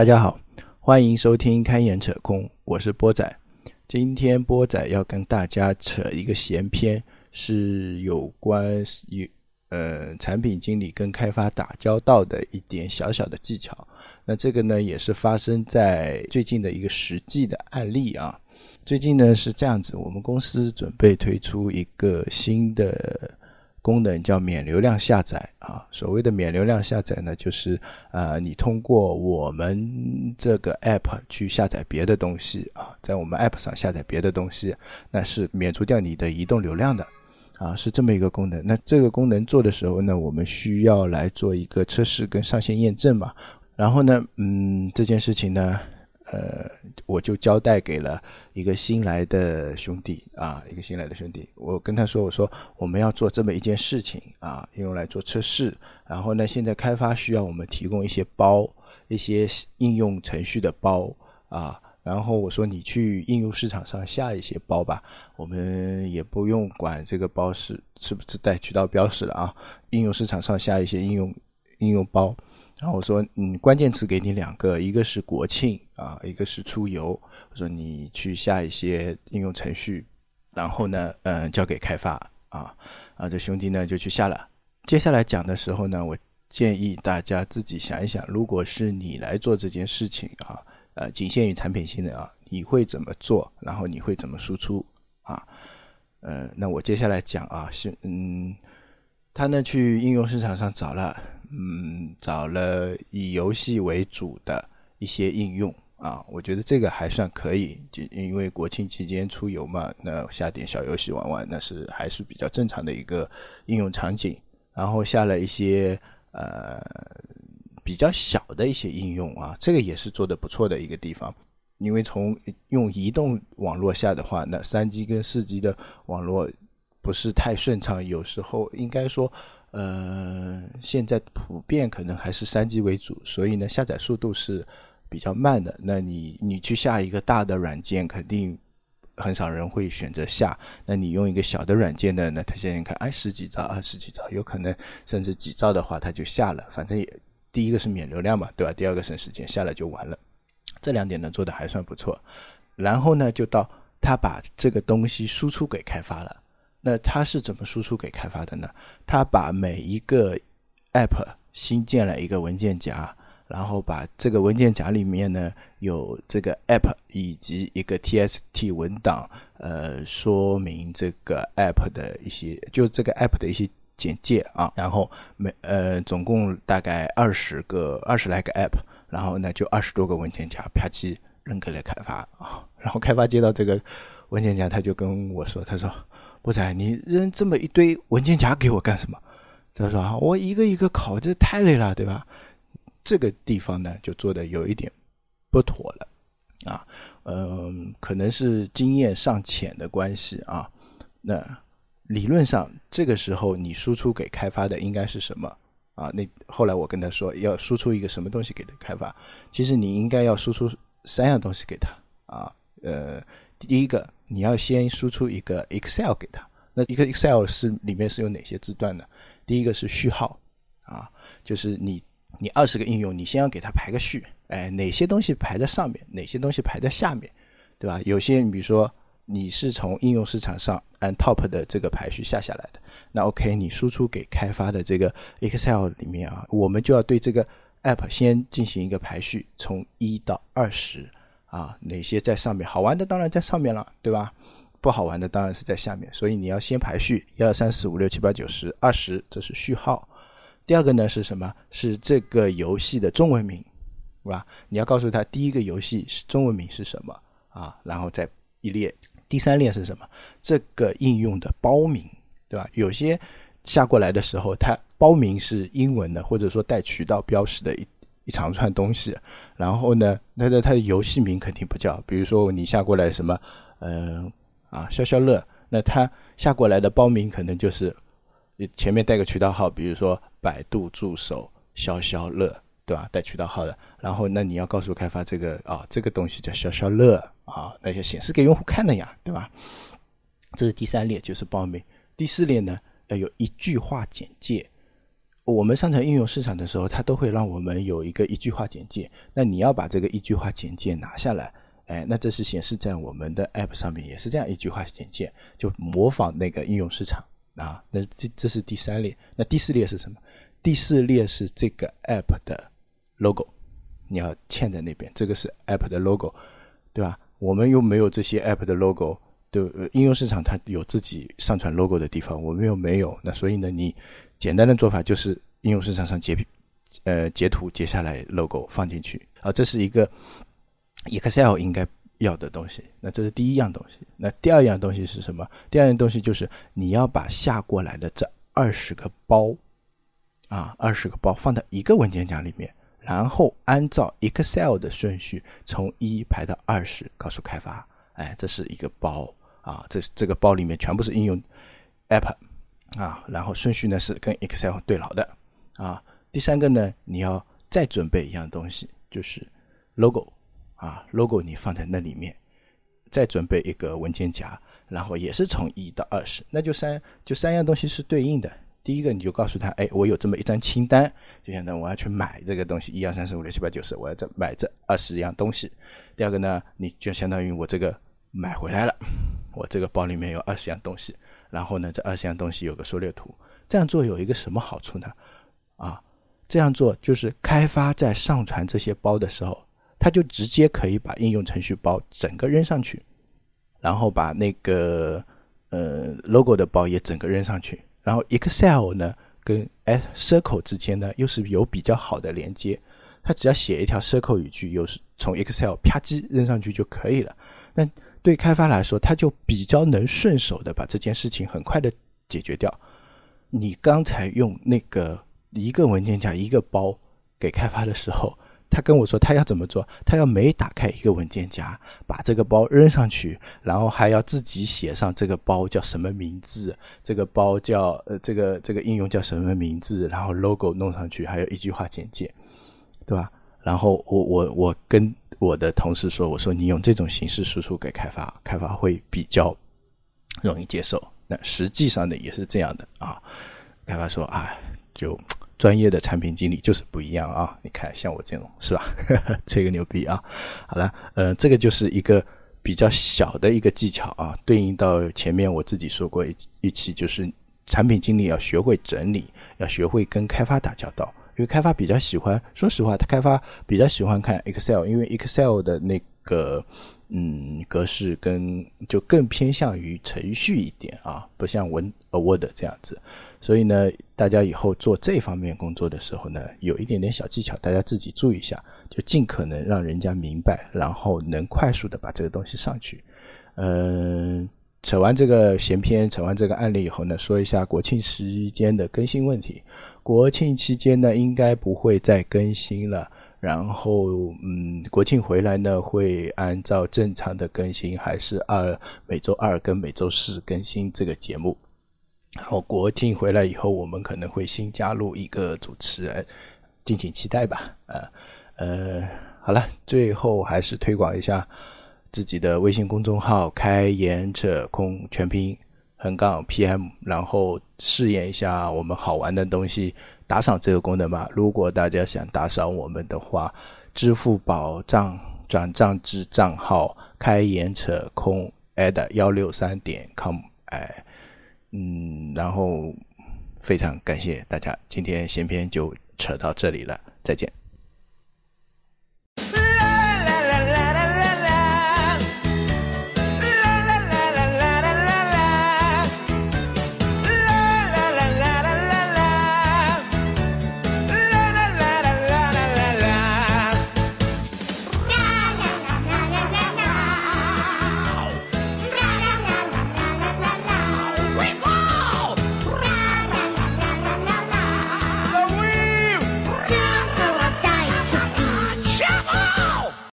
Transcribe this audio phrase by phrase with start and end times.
[0.00, 0.40] 大家好，
[0.78, 3.36] 欢迎收听《开眼扯空》，我是波仔。
[3.86, 9.28] 今天波仔要跟大家扯一个闲篇，是有关有
[9.68, 13.86] 呃产品经理跟开发打交道的一点小小的技巧。
[14.24, 18.40] 那这个呢，也是发生在最近的一个实际的案例啊。
[18.86, 23.38] 最近呢是这样子，我们公司准备推出一个新的。
[23.82, 27.80] 功能叫免流量下载啊，所谓的免流量下载呢，就是
[28.12, 34.74] 呃，你通过我们这个 app 去下载别的东西啊，在我们 app 上下载别的东西，
[35.10, 37.06] 那是免除掉你的移动流量的
[37.58, 38.64] 啊，是这么一个功能。
[38.66, 43.32] 那这个功能做的时候呢，我们需要来做一个测试跟上线验证嘛，
[43.76, 45.80] 然后呢，嗯，这件事情呢。
[46.32, 46.70] 呃，
[47.06, 55.76] 我就交代给了一个新来的兄弟啊，一个新来的兄弟，我跟他说，我说我们要做这么一件事情啊，用来做测试。
[56.06, 58.68] 然后呢，现在开发需要我们提供一些包，
[59.08, 59.44] 一些
[59.78, 61.12] 应用程序的包
[61.48, 61.80] 啊。
[62.02, 65.02] 然后我说你去应用市场上下一些包吧，
[65.36, 69.52] 我们也不用管这个包是是不是带渠道标识的啊。
[69.90, 71.34] 应用市场上下一些应用
[71.78, 72.36] 应用包。
[72.80, 77.08] 然后我说，嗯，关键词给你两个，一个是国庆啊，一个是出游。
[77.50, 80.06] 我说你去下一些应用程序，
[80.54, 82.12] 然后呢，嗯，交给开发
[82.48, 82.74] 啊，
[83.16, 84.48] 啊，这兄弟呢就去下了。
[84.86, 86.16] 接下来讲的时候呢，我
[86.48, 90.58] 建议大家自己想一想，如果是你来做这件事情啊，
[90.94, 93.52] 呃，仅限于产品性能啊，你会怎么做？
[93.60, 94.82] 然后你会怎么输出
[95.20, 95.46] 啊？
[96.20, 98.56] 呃，那我接下来讲啊，是嗯，
[99.34, 101.14] 他呢去应用市场上找了。
[101.52, 113.28] 嗯，找了以游戏为主的一些应用啊，我觉得这个还算可以，就因为国庆期间出游嘛，那下点小游戏玩玩，那是还是比较正常的一个
[113.66, 114.38] 应用场景。
[114.72, 116.00] 然后下了一些
[116.30, 116.80] 呃
[117.82, 121.34] 比较小的一些应用啊，这个也是做的不错的一个地方。
[121.78, 126.48] 因为从用移动网络下的话，那三 G 跟四 G 的网络
[127.02, 129.32] 不是太顺畅，有时候应该说。
[129.72, 134.66] 呃，现在普遍可能还是三 G 为主，所以呢，下载速度是
[135.08, 135.74] 比较慢的。
[135.80, 138.58] 那你你去下一个大的软件，肯定
[139.16, 140.58] 很少人会选择下。
[140.84, 142.30] 那你用一个小的软件呢？
[142.30, 144.74] 那他现在看，哎，十几兆、二十几兆，有可能
[145.06, 146.66] 甚至几兆的话，他就下了。
[146.70, 147.20] 反正也
[147.52, 148.72] 第一个是免流量嘛，对吧？
[148.72, 150.18] 第二个省时间，下了就完了。
[150.82, 152.20] 这两点呢做的还算不错。
[152.74, 153.70] 然后呢，就到
[154.00, 156.39] 他把这个东西输出给开发了。
[156.82, 158.68] 那他是怎么输出给开发的呢？
[159.06, 160.34] 他把每一个
[160.94, 163.14] app 新建了一个文件夹，
[163.46, 174.72] 然后把这个文件夹里面呢有这个 app 以及一个 txt 文档，呃，说明这个 app 的一些，就这个 app 的一些简介啊。
[174.74, 181.14] 然后每呃总共大概二十个二十来个 app，然后呢就二十多个文件夹啪叽
[181.44, 182.66] 扔给了开发啊。
[182.80, 183.78] 然后开发接到这个
[184.30, 185.92] 文件夹，他就跟我说，他说。
[186.42, 189.18] 不是，你扔这么一堆文件夹给我干什么？
[189.74, 192.26] 他说啊，我一个一个拷，这太累了，对吧？
[193.04, 194.90] 这个地方呢，就做的有一点
[195.50, 196.08] 不妥了
[196.64, 196.86] 啊。
[197.24, 200.68] 嗯，可能是经验尚浅的关系啊。
[201.20, 201.42] 那
[202.04, 205.56] 理论上，这个时候你输出给开发的应该是什么
[205.94, 206.10] 啊？
[206.12, 209.14] 那后来我跟他说，要输出一个什么东西给他开发？
[209.52, 210.70] 其实你应该要输出
[211.04, 211.90] 三样东西给他
[212.26, 212.52] 啊。
[212.82, 213.22] 呃。
[213.60, 216.46] 第一个，你要先输出一个 Excel 给他。
[216.72, 219.04] 那一个 Excel 是里面是有哪些字段呢？
[219.44, 220.38] 第一个是序号，
[220.82, 221.10] 啊，
[221.44, 222.02] 就是你
[222.38, 227.30] 你二十个应用，你先要给它排个序，哎，哪些东西排在上面，哪些东西排在下面，
[227.78, 228.00] 对吧？
[228.04, 228.92] 有些你比如说
[229.26, 232.80] 你是从应用市场上按 top 的这个排序下下来的，
[233.12, 237.46] 那 OK，你输出给开发的这个 Excel 里面啊，我们就要对这个
[237.82, 241.10] App 先进行一个排序，从一到二十。
[241.50, 242.66] 啊，哪些在上面？
[242.66, 244.32] 好玩的当然在上面了，对吧？
[244.80, 246.08] 不好玩的当然是在下面。
[246.14, 250.08] 所以你要先排序，一二三四五六七八九十二十，这是序号。
[250.64, 251.52] 第二个呢是什么？
[251.70, 253.58] 是这个游戏的中文名，
[254.22, 254.46] 是吧？
[254.68, 257.76] 你要告诉他第一个游戏是中文名是什么啊？
[257.82, 258.28] 然后再
[258.60, 258.94] 一列。
[259.28, 260.08] 第三列是什么？
[260.40, 262.08] 这个应用的包名，
[262.48, 262.68] 对吧？
[262.74, 263.18] 有些
[263.64, 267.86] 下过来的时候，它包名是英文的，或者说带渠道标识的一。
[268.24, 269.16] 一长串东西，
[269.56, 273.40] 然后呢，那那它的游戏名肯定不叫，比如说你下过来什么，
[273.80, 274.30] 嗯
[274.70, 277.94] 啊消消乐，那它下过来的包名可能就是
[278.76, 283.08] 前面带个渠道号，比如说百度助手消消乐，对吧？
[283.10, 287.16] 带渠道号的，然后那你要告诉开发这个啊，这个东西叫消消乐
[287.46, 289.50] 啊，那些显示给用户看的呀，对吧？
[290.56, 291.82] 这是第三列，就是包名。
[292.16, 294.68] 第四列呢，要有一句话简介
[295.44, 299.10] 我们上传应用市场的时候，它都会让我们有一个一句话简介。
[299.34, 301.52] 那你要把这个一句话简介拿下来，
[301.86, 307.24] 哎，那这是显示在我们的 App 上面，也是这样一句话简介，就模仿那个应用市场
[307.56, 307.82] 啊。
[307.90, 310.16] 那这这是第三列，那第四列是什么？
[310.62, 312.70] 第四列是这个 App 的
[313.16, 313.48] logo，
[314.08, 316.34] 你要嵌在那边，这个是 App 的 logo，
[316.92, 317.18] 对吧？
[317.38, 319.18] 我们又没有这些 App 的 logo，
[319.50, 319.62] 对，
[319.92, 323.94] 应用市场它有自己上传 logo 的地方，我们又没有，那所以呢，你。
[324.38, 326.34] 简单的做法就是应用市场上截，
[327.04, 330.10] 呃截图截下来 logo 放进去啊，这是一个
[331.10, 331.86] Excel 应该
[332.20, 332.82] 要的东西。
[333.00, 333.98] 那这是第一样东西。
[334.16, 335.46] 那第二样东西是什么？
[335.70, 339.54] 第二样东西就是你要把下过来的这二十个包
[340.48, 349.30] 啊，二十个包放到一个文件夹里面，然后按照 Excel 的顺序从一排到二十，告诉开发，哎，这是一个包
[349.62, 351.42] 啊，这这个包里面全部是应用
[352.08, 352.34] App。
[352.98, 355.36] 啊，然后顺序呢是跟 Excel 对牢的
[355.76, 356.02] 啊。
[356.32, 359.46] 第三个呢，你要再准备一样东西，就是
[359.94, 360.32] logo
[360.74, 362.34] 啊，logo 你放在那里面，
[363.08, 368.50] 再准备一个文件夹，然后也是从一到二十，那就三就三样东西是对应的。
[368.82, 371.12] 第一个你就告诉他，哎，我有这么一张清单，
[371.44, 375.70] 就相当于我要去买这个东西，一二三四五六七八九十，我要这买这二十样东西。
[376.16, 377.96] 第二个呢，你就相当于我这个
[378.32, 378.96] 买回来了，
[379.52, 381.14] 我这个包里面有二十样东西。
[381.50, 383.34] 然后呢，这二十样东西有个缩略图，
[383.68, 385.12] 这样做有一个什么好处呢？
[385.76, 386.00] 啊，
[386.46, 389.66] 这样做就是开发在上传这些包的时候，
[389.98, 393.02] 他就直接可以把应用程序包整个扔上去，
[393.80, 395.24] 然后把那个
[395.70, 399.12] 呃 logo 的包也整个扔上去，然后 Excel 呢
[399.42, 399.68] 跟
[400.14, 402.80] Circle 之间呢又是有比较好的连接，
[403.24, 407.36] 它只要写一条 Circle 语句，又是从 Excel 啪叽扔上去就可以了。
[407.74, 407.88] 那
[408.22, 411.90] 对开发来说，他就比较能顺手的把这件事情很快的
[412.28, 412.72] 解决掉。
[413.50, 415.18] 你刚才用那个
[415.50, 416.98] 一个文件夹一个包
[417.38, 418.38] 给开发的时候，
[418.68, 419.88] 他跟我说他要怎么做？
[420.04, 432.32] 他要每打开一个文件夹，把这个包扔上去，然后还要自己写上这个包叫什么名字，这个包叫呃这个这个应用叫什么名字，然后 logo 弄上去，还有一句话简介，
[433.06, 433.30] 对吧？
[433.62, 435.14] 然后我我我跟。
[435.40, 439.56] 我的同事说：“我说你用这种形式输出给开发，开发会比较
[440.42, 441.02] 容易接受。
[441.26, 443.18] 那实际上呢也是这样的啊。
[443.86, 444.50] 开发说啊，
[444.94, 445.18] 就
[445.58, 447.58] 专业的产品经理就是不一样啊。
[447.62, 448.84] 你看像我这种是吧？
[449.48, 450.22] 吹个牛逼啊。
[450.68, 452.22] 好了，呃，这个就是一个
[452.62, 457.26] 比较小的一个技巧啊，对应到前面我自己说过一一期，就是
[457.64, 459.24] 产品经理要学会整理，
[459.56, 461.10] 要学会跟开发打交道。”
[461.40, 466.62] 因为开发比较喜欢，说实话，他开发比较喜欢看 Excel，因为 Excel 的那个
[467.08, 473.00] 嗯格式跟就更偏向于程序一点啊，不像文 Word 这样子。
[473.40, 483.02] 所以呢，大家以后做这方面工作的时候呢，有一点点小技巧，大家自己注意一下，就尽可能让人家明白，然后能快速的把这个东西上去。
[483.54, 484.46] 嗯，
[484.82, 489.62] 扯完这个闲篇，扯完这个案例以后呢，说一下国庆时间的更新问题。
[490.02, 493.10] 国庆期间呢，应该不会再更新了。
[493.38, 501.56] 然后，嗯，国庆回来呢，会按照正常的更新，还是二每周二跟每周四更新这个节目。
[502.36, 506.26] 然后国庆回来以后，我们可能会新加入一个主持人，
[506.84, 507.74] 敬请期待吧。
[507.86, 508.02] 呃，
[508.56, 509.08] 呃，
[509.40, 511.48] 好了，最后还是推广一下
[512.12, 515.56] 自己的微信公众号“开眼者空全拼”。
[516.02, 519.94] 横杠 PM，然后试验一下我们好玩的东西，
[520.26, 521.28] 打赏这个功能吧。
[521.34, 523.52] 如果大家想打赏我们的话，
[523.92, 531.04] 支付宝账转账至账号开眼扯空 add 幺六三点 com，哎，
[531.72, 532.94] 嗯，然后
[533.60, 537.59] 非常感谢大家，今天闲篇就扯到这里了，再见。